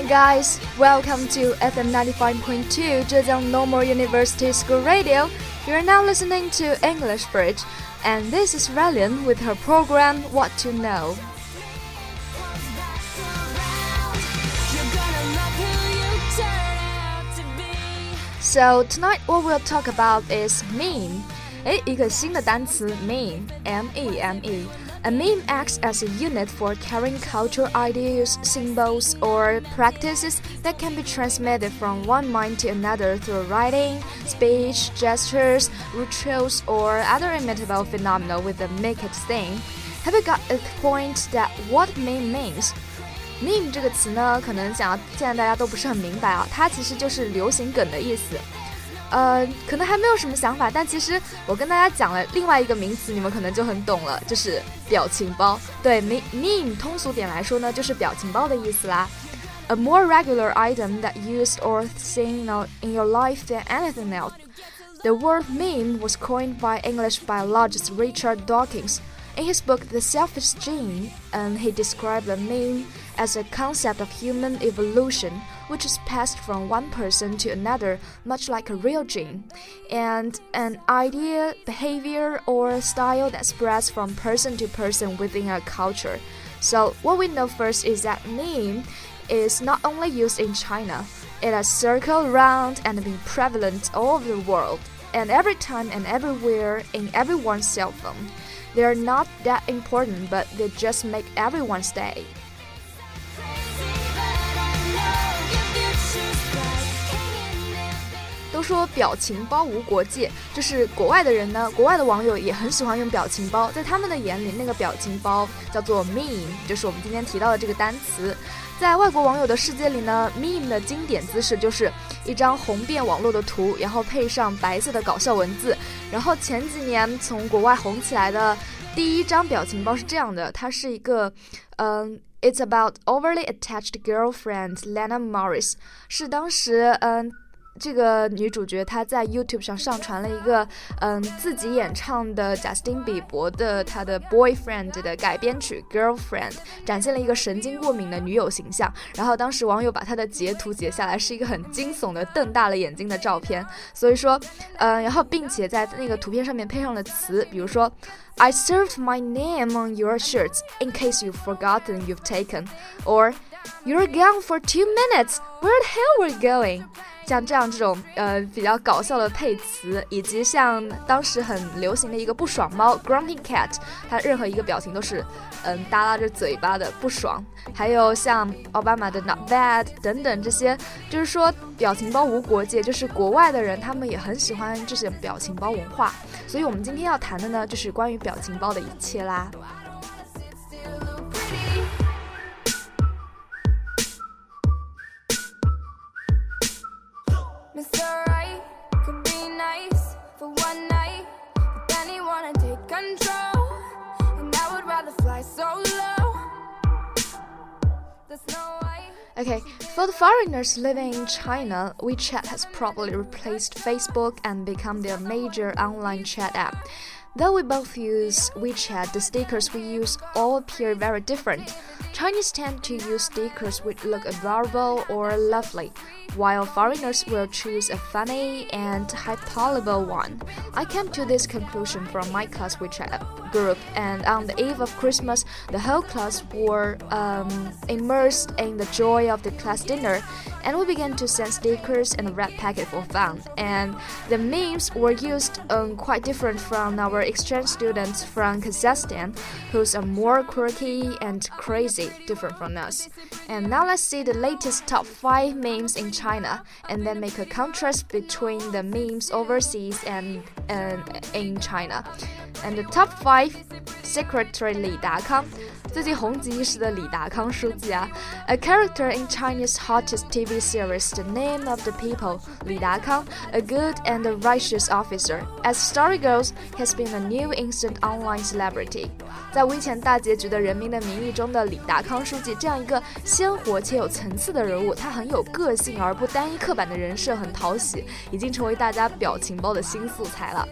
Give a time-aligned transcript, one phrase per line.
[0.00, 5.28] Hey night guys, welcome to FM 95.2 Zhejiang Normal University School Radio.
[5.66, 7.62] You're now listening to English Bridge,
[8.04, 11.14] and this is Ralian with her program What to Know.
[12.36, 14.18] comes back around.
[14.72, 17.72] You're gonna love who you turn out to be.
[18.40, 21.22] So tonight what we'll talk about is meme.
[21.64, 24.66] 诶，一个新的单词 meme，m e m e。
[25.04, 30.96] A meme acts as a unit for carrying cultural ideas, symbols, or practices that can
[30.96, 37.84] be transmitted from one mind to another through writing, speech, gestures, rituals, or other imitable
[37.84, 39.60] phenomena with a make it thing.
[40.04, 42.72] Have you got a point that what meme means?
[43.40, 48.36] meme 这个词呢，可能想要现在大家都不是很明白啊，它其实就是流行梗的意思。
[49.10, 55.58] 呃，可能还没有什么想法，但其实我跟大家讲了另外一个名词，你们可能就很懂了，就是表情包。
[55.82, 59.08] 对，meme meme 通俗点来说呢，就是表情包的意思啦。
[59.68, 62.48] A more regular item that used or seen
[62.82, 64.32] in your life than anything else.
[65.02, 68.98] The word meme was coined by English biologist Richard Dawkins.
[69.36, 72.86] In his book The Selfish Gene, and he described the meme
[73.18, 78.49] as a concept of human evolution, which is passed from one person to another, much
[78.49, 79.41] like a real gene,
[79.89, 86.19] and an idea, behavior, or style that spreads from person to person within a culture.
[86.59, 88.83] So, what we know first is that meme
[89.29, 91.05] is not only used in China,
[91.41, 94.81] it has circled around and been prevalent all over the world,
[95.13, 98.27] and every time and everywhere in everyone's cell phone.
[98.75, 102.25] They are not that important, but they just make everyone's day.
[108.61, 118.37] 都说表情包无国界，就是国外的人呢，国外的网友也很喜欢用表情包，在他们的眼里，那个表情包叫做 meme，就是我们今天提到的这个单词。
[118.79, 121.91] 在外国网友的世界里呢，meme 的经典姿势就是
[122.23, 125.75] 一张红遍网络的图，然后配上白色的搞笑文字。
[126.11, 128.55] 然后前几年从国外红起来的
[128.93, 131.33] 第一张表情包是这样的，它是一个，
[131.77, 135.73] 嗯、i t s about overly attached girlfriend Lena Morris，
[136.09, 137.31] 是当时嗯。
[137.79, 140.67] 这个女主角她在 YouTube 上上传了一个
[140.99, 146.53] 嗯自己演唱的贾斯汀比伯的她的 Boyfriend 的改编曲 Girlfriend，
[146.85, 148.91] 展现了一个神经过敏的女友形象。
[149.15, 153.65] 然后当时网友把她的截图截下来，是一个很惊悚的瞪大了眼睛的照片。
[153.93, 154.39] 所以说，
[154.77, 157.91] 嗯，然后并且在那个图片上面配上了词，比如说
[158.37, 162.67] I served my name on your shirts in case you've forgotten you've taken,
[163.05, 163.33] or
[163.85, 165.39] You're gone for two minutes.
[165.61, 166.83] Where the hell were you going?
[167.27, 173.77] 像这样这种呃比较搞笑的配词，以及像当时很流行的一个不爽猫 Grumpy Cat，
[174.09, 175.23] 它任何一个表情都是
[175.63, 177.41] 嗯耷拉着嘴巴的不爽。
[177.73, 180.77] 还有像奥巴马的 Not Bad 等等这些，
[181.09, 186.13] 就是说表情包无国界，就是国外的人他们也很喜欢这些表情包文化。
[186.47, 189.49] 所以我们今天要谈的呢，就是关于表情包的一切啦。
[197.75, 198.03] Mr.
[198.27, 198.61] Right
[199.05, 203.65] could be nice for one night, but then he wanna take control,
[204.37, 206.35] and I would rather fly so low.
[208.27, 209.05] There's no way.
[209.37, 209.61] Okay,
[209.95, 215.71] for the foreigners living in China, WeChat has probably replaced Facebook and become their major
[215.79, 216.85] online chat app.
[217.33, 221.73] Though we both use WeChat, the stickers we use all appear very different.
[222.11, 225.93] Chinese tend to use stickers which look adorable or lovely,
[226.35, 230.41] while foreigners will choose a funny and hyperbole one.
[230.73, 234.95] I came to this conclusion from my class WeChat group, and on the eve of
[234.97, 240.21] Christmas, the whole class were um, immersed in the joy of the class dinner,
[240.63, 243.41] and we began to send stickers and red packet for fun.
[243.57, 243.95] And
[244.27, 249.37] the memes were used um, quite different from our exchange students from Kazakhstan,
[249.71, 253.09] who's are more quirky and crazy, different from us.
[253.47, 257.45] And now let's see the latest top 5 memes in China and then make a
[257.45, 260.97] contrast between the memes overseas and uh,
[261.33, 262.03] in China.
[262.63, 263.63] And the top 5
[264.03, 265.47] Secretary Li Dakang
[265.89, 268.07] 最近红极一时的李达康书记啊
[268.47, 275.41] ，a character in Chinese hottest TV series The Name of the People，李达康，a good and righteous officer.
[275.63, 279.09] As story goes, has been a new instant online celebrity.
[279.51, 290.65] 在危前大结局的《人民的名义》中的李达康书记，这样一个鲜活且有层次的人物，他很有个性而不单一刻板的人设，很讨喜，已经成为大家表情包的新素材了。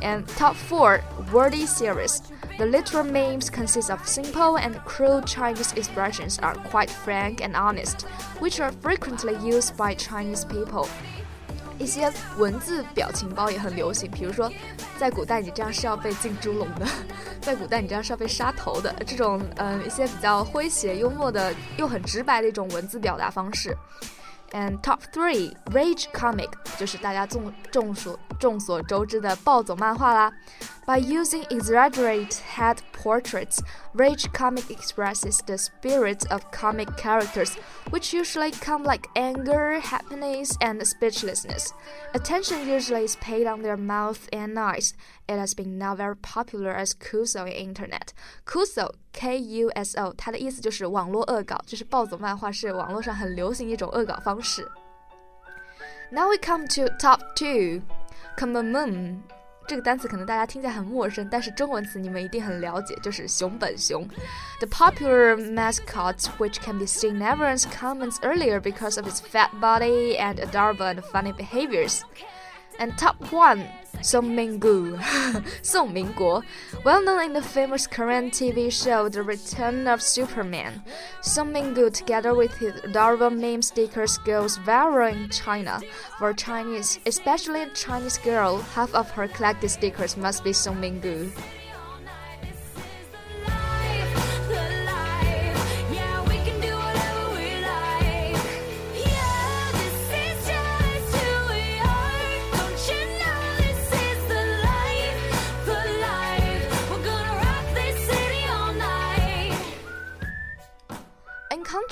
[0.00, 1.00] And top four
[1.32, 2.20] wordy series.
[2.56, 8.06] The literal memes consist of simple and crude Chinese expressions are quite frank and honest,
[8.40, 10.88] which are frequently used by Chinese people.
[11.78, 14.50] 一些文字表情包也很流行，比如说，
[14.98, 16.86] 在古代你这样是要被进猪笼的，
[17.40, 23.76] 在古代你这样是要被杀头的，这种嗯一些比较诙谐幽默的又很直白的一种文字表达方式。
[24.53, 30.31] And top three rage comic 就是大家众众所众所周知的暴走漫画啦。
[30.85, 33.63] By using exaggerated head portraits,
[33.93, 37.55] Rage Comic expresses the spirits of comic characters,
[37.89, 41.73] which usually come like anger, happiness, and speechlessness.
[42.13, 44.93] Attention usually is paid on their mouth and eyes.
[45.29, 48.11] It has been now very popular as Kuso in internet.
[48.45, 54.69] Kuso K U S O，它的意思就是网络恶搞，就是暴走漫画是网络上很流行一种恶搞方式。
[56.11, 57.81] Now we come to top two.
[58.37, 59.21] Kumamon
[59.66, 64.08] 这个单词可能大家听起来很陌生，但是中文词你们一定很了解，就是熊本熊。
[64.60, 70.16] The popular mascot, which can be seen in everyone's comments earlier because of its fat body
[70.18, 72.00] and adorable and funny behaviors.
[72.78, 73.66] And top one,
[74.01, 74.99] Song Minggu,
[75.61, 76.43] Song Mingguo,
[76.83, 80.83] well known in the famous Korean TV show The Return of Superman.
[81.21, 85.79] Song Minggu, together with his adorable meme stickers, goes viral in China.
[86.19, 91.31] For Chinese, especially Chinese girl, half of her collected stickers must be Song Minggu.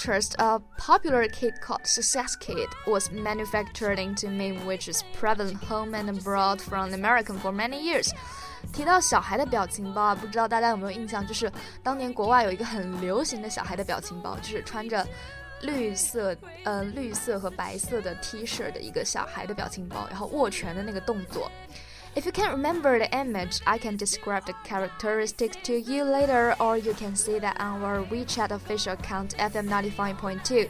[0.02, 5.94] Contrast, a popular kit called Success Kit was manufactured into me, which is prevalent home
[5.94, 8.12] and abroad from American for many years.
[8.72, 11.26] 提到小孩的表情包啊，不知道大家有没有印象？
[11.26, 11.52] 就是
[11.84, 15.06] 当年国外有一个很流行的小孩的表情包，就是穿着
[15.62, 21.52] 绿色呃绿色和白色的 T 恤的一个小孩的表情包，然后握拳的那个动作。
[22.14, 26.94] If you can't remember the image, I can describe the characteristics to you later, or you
[26.94, 30.70] can see that on our WeChat official account FM95.2.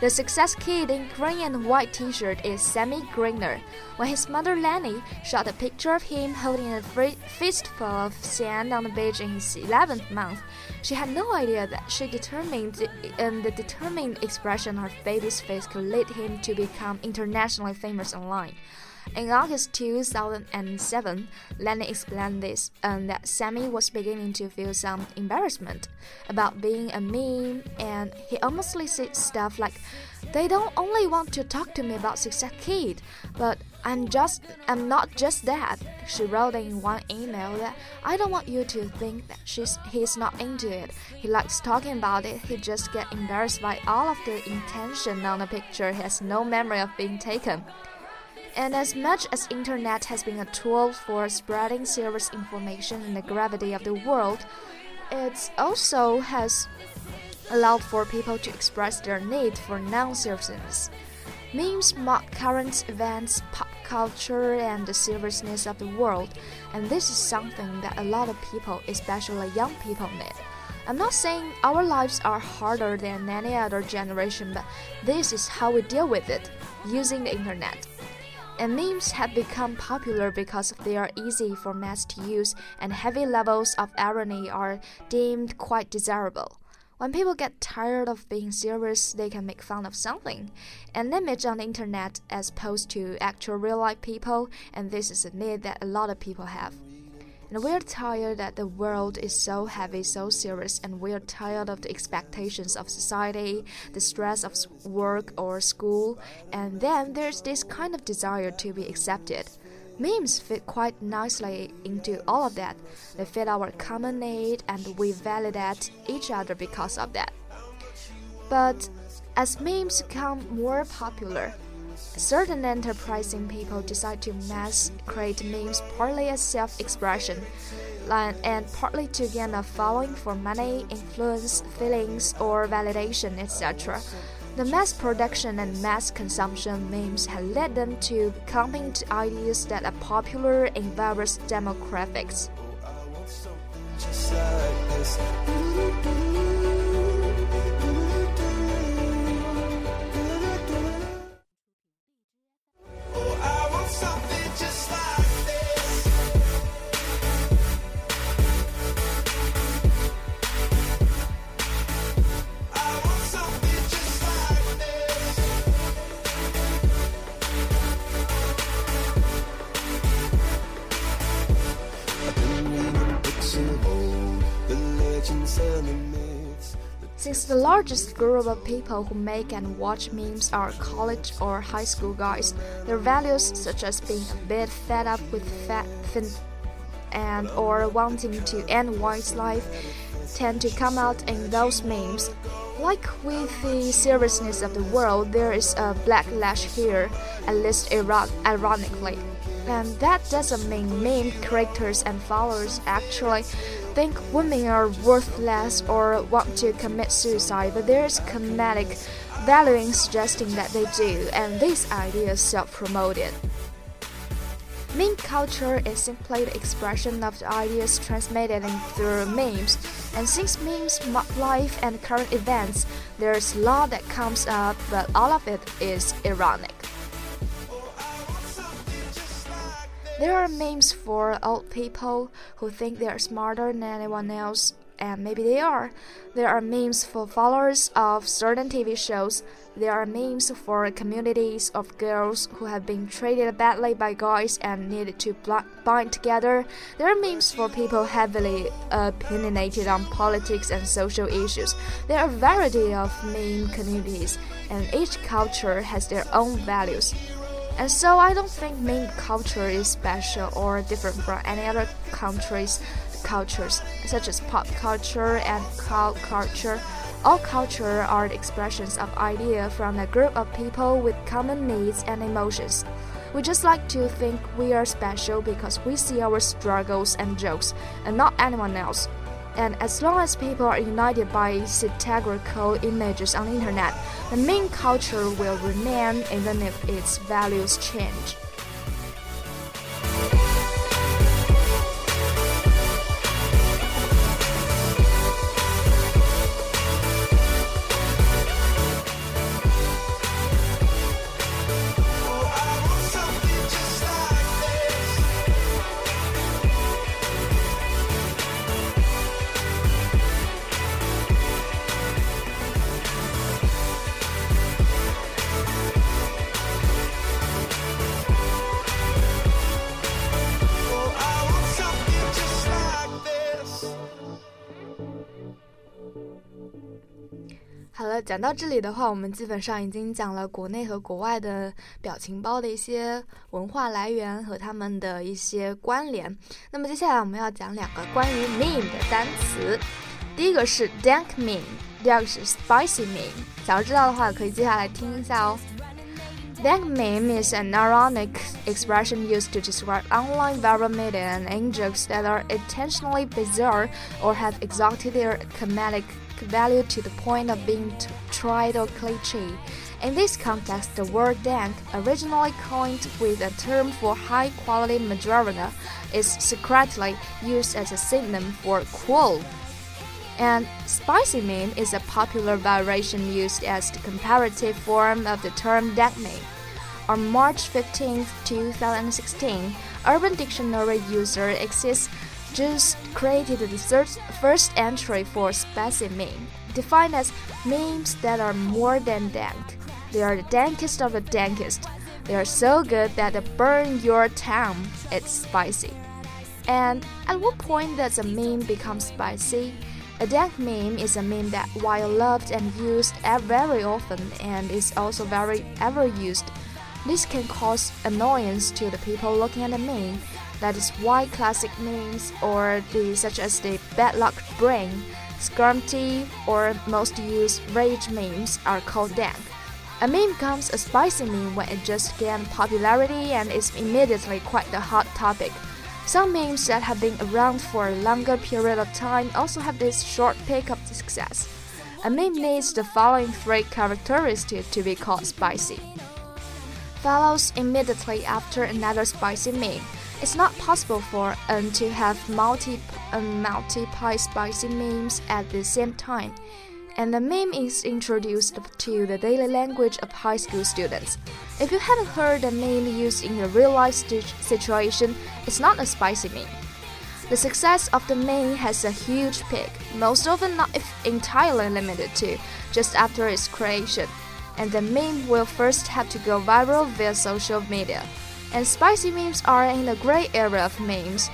[0.00, 3.60] The success kid in green and white t-shirt is Sammy Griner.
[3.98, 8.82] When his mother Laney shot a picture of him holding a fistful of sand on
[8.82, 10.42] the beach in his 11th month,
[10.82, 12.88] she had no idea that she determined
[13.20, 18.12] um, the determined expression on her baby's face could lead him to become internationally famous
[18.12, 18.54] online.
[19.16, 21.28] In August 2007,
[21.58, 25.88] Laney explained this and that Sammy was beginning to feel some embarrassment
[26.28, 29.80] about being a meme, and he honestly said stuff like,
[30.32, 33.02] "They don't only want to talk to me about Success Kid,
[33.36, 37.74] but I'm just I'm not just that." She wrote in one email that
[38.04, 40.92] I don't want you to think that she's he's not into it.
[41.16, 42.38] He likes talking about it.
[42.42, 45.92] He just get embarrassed by all of the intention on the picture.
[45.92, 47.64] He has no memory of being taken.
[48.56, 53.22] And as much as internet has been a tool for spreading serious information in the
[53.22, 54.44] gravity of the world,
[55.12, 56.68] it also has
[57.50, 60.90] allowed for people to express their need for non-seriousness.
[61.52, 66.28] Memes mock current events, pop culture, and the seriousness of the world,
[66.74, 70.32] and this is something that a lot of people, especially young people, need.
[70.86, 74.64] I'm not saying our lives are harder than any other generation, but
[75.04, 76.50] this is how we deal with it
[76.86, 77.86] using the internet
[78.60, 83.24] and memes have become popular because they are easy for mass to use and heavy
[83.24, 86.58] levels of irony are deemed quite desirable.
[86.98, 90.50] When people get tired of being serious, they can make fun of something.
[90.94, 95.24] An image on the internet as opposed to actual real life people, and this is
[95.24, 96.74] a need that a lot of people have.
[97.50, 101.80] And we're tired that the world is so heavy, so serious, and we're tired of
[101.80, 104.54] the expectations of society, the stress of
[104.84, 106.20] work or school,
[106.52, 109.48] and then there's this kind of desire to be accepted.
[109.98, 112.76] Memes fit quite nicely into all of that.
[113.16, 117.32] They fit our common need, and we validate each other because of that.
[118.48, 118.88] But
[119.36, 121.54] As memes become more popular,
[122.20, 127.40] certain enterprising people decide to mass create memes partly as self expression
[128.10, 134.00] and partly to gain a following for money, influence, feelings, or validation, etc.
[134.56, 139.84] The mass production and mass consumption memes have led them to coming to ideas that
[139.84, 142.50] are popular in various demographics.
[177.20, 181.84] Since the largest group of people who make and watch memes are college or high
[181.84, 182.54] school guys,
[182.86, 185.84] their values such as being a bit fed up with fat
[187.12, 189.66] and or wanting to end one's life
[190.34, 192.30] tend to come out in those memes.
[192.80, 197.10] Like with the seriousness of the world, there is a backlash here,
[197.46, 199.18] at least ironically.
[199.66, 203.44] And that doesn't mean meme creators and followers actually
[204.00, 208.88] think women are worthless or want to commit suicide, but there's comedic
[209.44, 213.34] valuing suggesting that they do, and this idea is self promoted.
[214.96, 218.64] Meme culture is simply the expression of the ideas transmitted
[218.96, 219.76] through memes,
[220.16, 222.86] and since memes mock life and current events,
[223.18, 226.79] there's a lot that comes up, but all of it is ironic.
[230.20, 235.24] There are memes for old people who think they are smarter than anyone else, and
[235.24, 235.92] maybe they are.
[236.34, 239.42] There are memes for followers of certain TV shows.
[239.74, 244.90] There are memes for communities of girls who have been treated badly by guys and
[244.90, 245.34] needed to
[245.86, 246.66] bind together.
[246.98, 251.74] There are memes for people heavily opinionated on politics and social issues.
[252.08, 254.36] There are a variety of meme communities,
[254.68, 257.14] and each culture has their own values.
[257.78, 262.80] And so I don't think meme culture is special or different from any other country's
[263.22, 266.80] cultures, such as pop culture and cult culture.
[267.24, 272.22] All culture are expressions of idea from a group of people with common needs and
[272.22, 272.84] emotions.
[273.34, 277.74] We just like to think we are special because we see our struggles and jokes,
[278.04, 279.06] and not anyone else.
[279.56, 283.94] And as long as people are united by satirical images on the internet,
[284.30, 288.36] the main culture will remain even if its values change.
[328.19, 331.71] 好了，讲到这里的话，我们基本上已经讲了国内和国外的
[332.01, 336.37] 表情包的一些文化来源和他们的一些关联。
[336.69, 339.79] 那么接下来我们要讲两个关于 meme 的单词，
[340.35, 341.61] 第一个是 dank meme，
[342.03, 343.31] 第二个是 spicy meme。
[343.65, 345.57] 想要知道的话，可以接下来听一下哦。
[346.61, 348.31] Dank meme is an ironic
[348.65, 353.87] expression used to describe online viral media and in-jokes that are intentionally bizarre
[354.21, 356.03] or have exalted their comedic
[356.40, 357.92] value to the point of being
[358.30, 359.48] tried or cliche.
[360.02, 365.70] In this context, the word dank, originally coined with a term for high quality marijuana,
[366.14, 369.42] is secretly used as a synonym for cool.
[370.38, 375.94] And spicy meme is a popular variation used as the comparative form of the term
[375.94, 376.16] dank.
[377.10, 379.74] On March 15, 2016,
[380.06, 382.08] Urban Dictionary user exists
[382.54, 383.68] just created the
[384.40, 387.32] first entry for spicy meme, defined as
[387.64, 389.78] memes that are more than dank.
[390.12, 391.88] They are the dankest of the dankest.
[392.24, 394.86] They are so good that they burn your tongue.
[395.10, 395.92] It's spicy.
[396.68, 399.74] And at what point does a meme become spicy?
[400.20, 404.92] A dank meme is a meme that, while loved and used very often and is
[404.96, 406.50] also very ever used,
[407.06, 410.18] this can cause annoyance to the people looking at the meme
[410.60, 415.02] that is why classic memes or the such as the bad luck Brian
[415.40, 419.36] scrumpty, or most used rage memes are called dank.
[420.02, 424.70] A meme becomes a spicy meme when it just gained popularity and is immediately quite
[424.70, 425.52] the hot topic.
[426.06, 430.02] Some memes that have been around for a longer period of time also have this
[430.02, 431.48] short of success.
[432.04, 435.78] A meme needs the following three characteristics to be called spicy.
[437.02, 439.84] Follows immediately after another spicy meme.
[440.22, 442.78] It's not possible for N to have multi,
[443.12, 446.34] um, multiple spicy memes at the same time
[446.96, 451.18] and the meme is introduced to the daily language of high school students.
[451.58, 455.14] If you haven't heard a meme used in a real life situation,
[455.46, 456.46] it's not a spicy meme.
[457.28, 460.70] The success of the meme has a huge peak, most often not
[461.04, 462.36] entirely limited to
[462.72, 464.08] just after its creation,
[464.58, 468.04] and the meme will first have to go viral via social media.
[468.52, 471.28] And spicy memes are in the gray area of memes.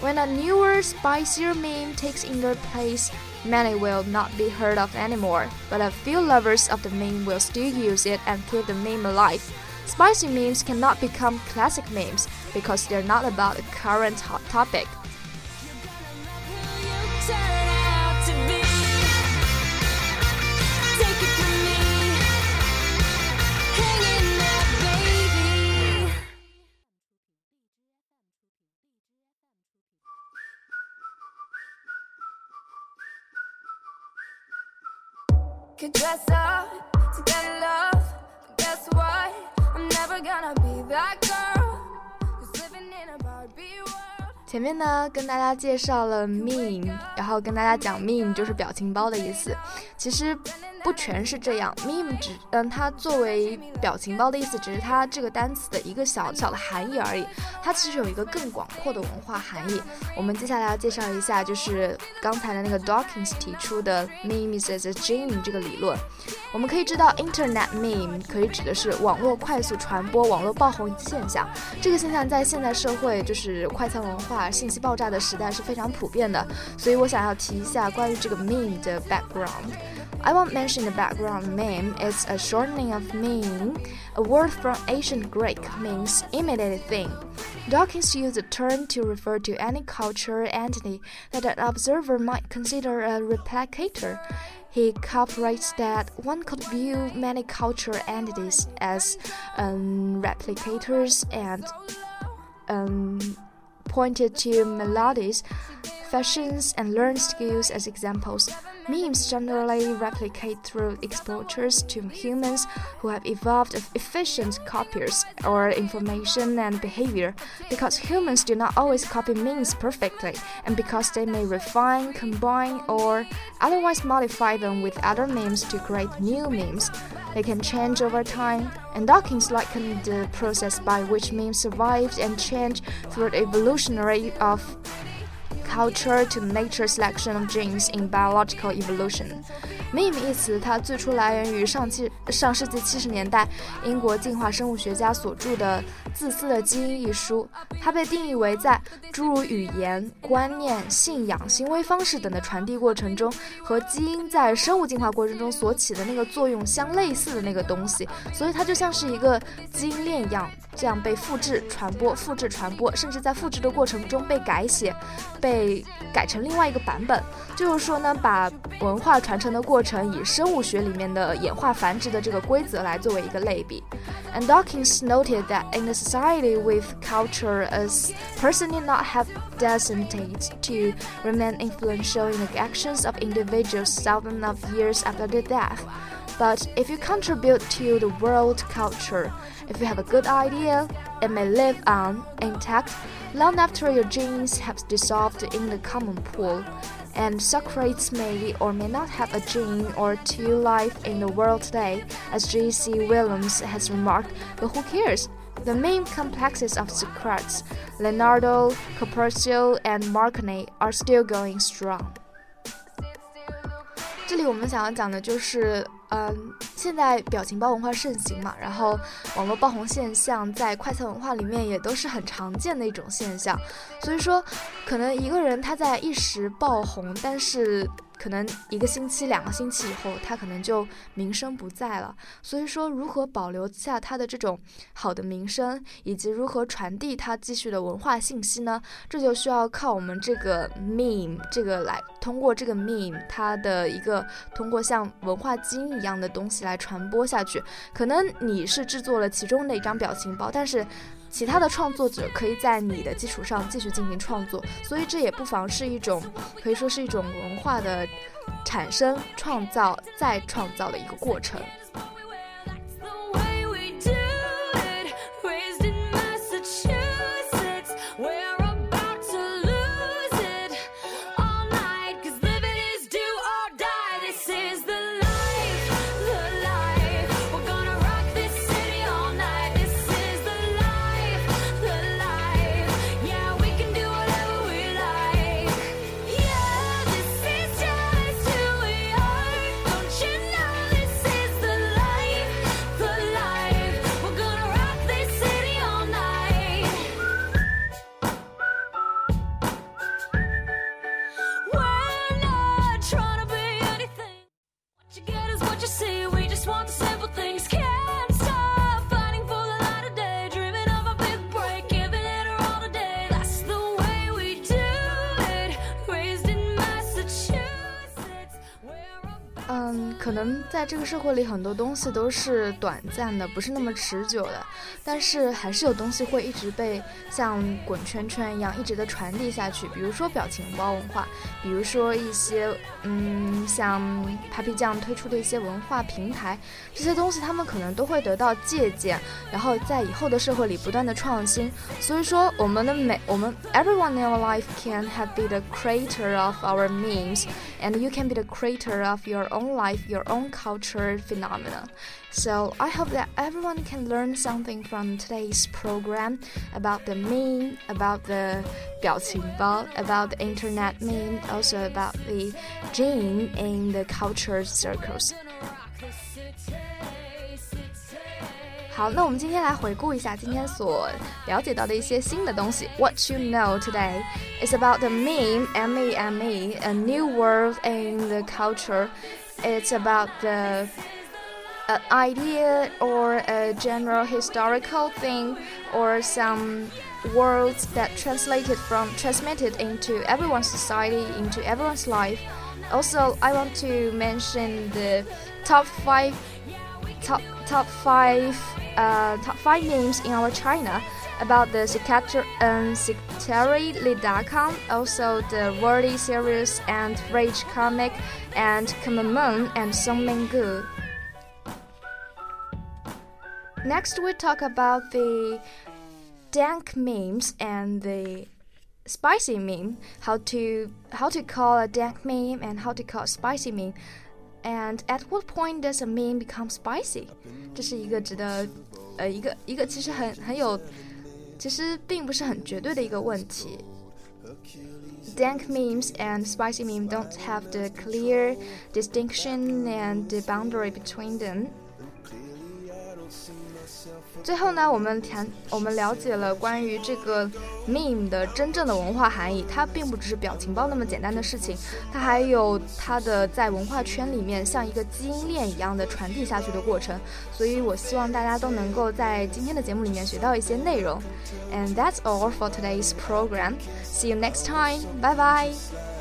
[0.00, 3.10] When a newer, spicier meme takes in their place,
[3.44, 7.40] Many will not be heard of anymore, but a few lovers of the meme will
[7.40, 9.42] still use it and keep the meme alive.
[9.84, 14.86] Spicy memes cannot become classic memes because they're not about a current hot topic.
[44.52, 49.56] 前面呢，跟大家介绍了 meme，然后跟大家讲 meme 就是表情包的意思。
[49.96, 50.36] 其实
[50.82, 57.24] 不全是这样，meme 只嗯，它作为表情包的意思，只是它这个单词的一个小小的含义而已。
[57.62, 59.80] 它其实有一个更广阔的文化含义。
[60.16, 65.96] 我们接下来要介绍一下，就是刚才的那个 Dawkins 提出的 meme is a gene 这个理论。
[66.52, 71.48] 我们可以知道，Internet meme 可以指的是网络快速传播、网络爆红现象。
[71.80, 76.46] 这个现象在现代社会，就是快餐文化、信息爆炸的时代是非常普遍的。
[76.76, 79.72] 所以我想要提一下关于这个 meme 的 background。
[80.24, 83.76] I won't mention the background meme, it's a shortening of meme.
[84.14, 87.10] A word from ancient Greek means imitated thing.
[87.68, 91.00] Dawkins used the term to refer to any cultural entity
[91.32, 94.20] that an observer might consider a replicator.
[94.70, 99.18] He cooperates that one could view many cultural entities as
[99.56, 101.66] um, replicators and
[102.68, 103.36] um,
[103.84, 105.42] pointed to melodies,
[106.10, 108.48] fashions, and learned skills as examples.
[108.88, 112.66] Memes generally replicate through exposures to humans
[112.98, 117.34] who have evolved efficient copiers or information and behavior
[117.70, 120.34] because humans do not always copy memes perfectly
[120.66, 123.24] and because they may refine, combine, or
[123.60, 126.90] otherwise modify them with other memes to create new memes.
[127.34, 132.38] They can change over time, and Dawkins likened the process by which memes survived and
[132.38, 134.60] changed through the evolutionary of
[135.72, 139.26] culture to nature selection of genes in biological evolution.
[139.92, 143.46] Meme 一词，它最初来源于上期上世纪七十年代
[143.84, 145.80] 英国进化生物学家所著的
[146.14, 147.46] 《自私的基因》一书。
[147.80, 148.80] 它被定义为在
[149.12, 153.32] 诸如语言、观念、信仰、行为方式等的传递过程中，
[153.62, 158.08] 和基因在生物进化过程中所起的那个作用相类似的那个东西。
[158.32, 159.40] 所以它就像是一个
[159.72, 164.94] 基因链一样，这样被复制、传播、复制、传播，甚至在复制的过程中被改写、
[165.38, 165.61] 被
[166.13, 167.21] 改成另外一个版本。
[167.55, 168.51] 就是说呢，把
[168.81, 173.83] 文化传承的过程以生物学里面的演化繁殖的这个规则来作为一个类比。
[174.35, 177.87] And Dawkins noted that in a society with culture, a
[178.39, 179.25] person need not have
[179.57, 185.79] descendants to remain influential in the actions of individuals thousands of years after their death.
[186.37, 189.31] But if you contribute to the world culture,
[189.67, 190.87] if you have a good idea,
[191.19, 192.91] it may live on intact
[193.34, 196.62] Long after your genes have dissolved in the common pool,
[197.14, 201.62] and Socrates may or may not have a gene or two life in the world
[201.62, 202.92] today, as G.C.
[203.08, 205.30] Williams has remarked, but who cares?
[205.64, 207.64] The meme complexes of Socrates,
[207.98, 212.14] Leonardo, Copernicus, and Marconi are still going strong.
[214.26, 218.98] 这里我们想要讲的就是嗯，现在表情包文化盛行嘛，然后
[219.34, 223.58] 网络爆红现象在快餐文化里面也都是很常见的一种现象。
[224.02, 224.44] 所以说，
[224.84, 227.88] 可能一个人他在一时爆红，但是。
[228.22, 232.14] 可能一个星期、两个星期以后，它可能就名声不在了。
[232.40, 234.56] 所以说，如何保留下它的这种
[234.92, 238.80] 好的名声，以及如何传递它继续的文化信息呢？
[239.08, 247.60] 这就需要靠我们这个 meme 这个来，通过这个 meme 它的一个通过像文化基因一样的东西来传播下去。
[247.92, 250.86] 可能你是制作了其中的一张表情包，但是。
[251.32, 256.22] 其他的创作者可以在你的基础上继续进行创作，所以这也不妨是一种
[256.62, 258.06] 可以说是一种文化的
[258.66, 261.58] 产生、创造、再创造的一个过程。
[320.72, 324.66] 在这个社会里，很多东西都是短暂的，不是那么持久的。
[325.04, 329.86] 但是还是有东西会一直被像滚圈圈一样一直的传递下去。
[329.88, 331.26] 比如说表情包文化，
[331.62, 332.68] 比如说一些
[333.02, 334.00] 嗯，像
[334.54, 336.58] Papi 酱推出的一些文化平台，
[336.94, 339.18] 这些东西他们可能都会得到借鉴，
[339.50, 341.70] 然后在以后的社会里不断的创新。
[342.00, 348.34] 所以说，我们的每我们 everyone in our life can have be the creator of our memes，and you can be
[348.34, 350.00] the creator of your own life。
[350.08, 351.84] your own culture phenomena.
[352.31, 356.39] So I hope that everyone can learn something from today's program
[356.75, 358.63] about the meme, about the
[359.01, 362.53] 表情包, about the internet meme, also about the
[362.93, 365.31] gene in the culture circles.
[368.91, 371.07] 好，那我们今天来回顾一下今天所
[371.45, 372.89] 了解到的一些新的东西。
[372.97, 374.23] What you know today
[374.59, 379.07] is about the meme, M-E-M-E, a new world in the culture
[379.63, 380.87] it's about the
[381.92, 385.56] an idea or a general historical thing
[385.94, 386.90] or some
[387.34, 392.40] words that translated from transmitted into everyone's society into everyone's life
[392.90, 395.24] also i want to mention the
[395.64, 396.34] top five
[397.20, 398.56] top top five
[398.96, 401.02] uh, top five names in our china
[401.40, 408.12] about the secretary, um, secretary Li Dakang, also the Wordy series and Rage comic,
[408.54, 410.86] and Kumamon and Song Minggu.
[413.85, 415.59] Next, we talk about the
[416.51, 418.47] dank memes and the
[419.05, 419.97] spicy meme.
[420.19, 423.93] How to how to call a dank meme and how to call a spicy meme.
[424.63, 427.27] And at what point does a meme become spicy？
[427.73, 428.67] 这是一个值得，
[429.17, 430.77] 呃，一个一个其实很很有
[431.57, 433.77] 其实并不是很绝对的一个问题。
[435.37, 438.57] Dank memes and spicy memes don't have the clear
[438.91, 441.67] distinction and the boundary between them.
[444.42, 447.48] 最后呢，我们谈，我们了解了关于这个
[447.88, 449.64] meme 的真正的文化含义。
[449.72, 451.76] 它并不只是表情包那么简单的事情，
[452.12, 457.18] 它还有它的在文化圈里面像一个基因链一样的传递下去的过程。
[457.52, 461.20] 所以我希望大家都能够在今天的节目里面学到一些内容。
[461.72, 463.74] And that's all for today's program.
[464.04, 465.02] See you next time.
[465.20, 466.11] Bye bye.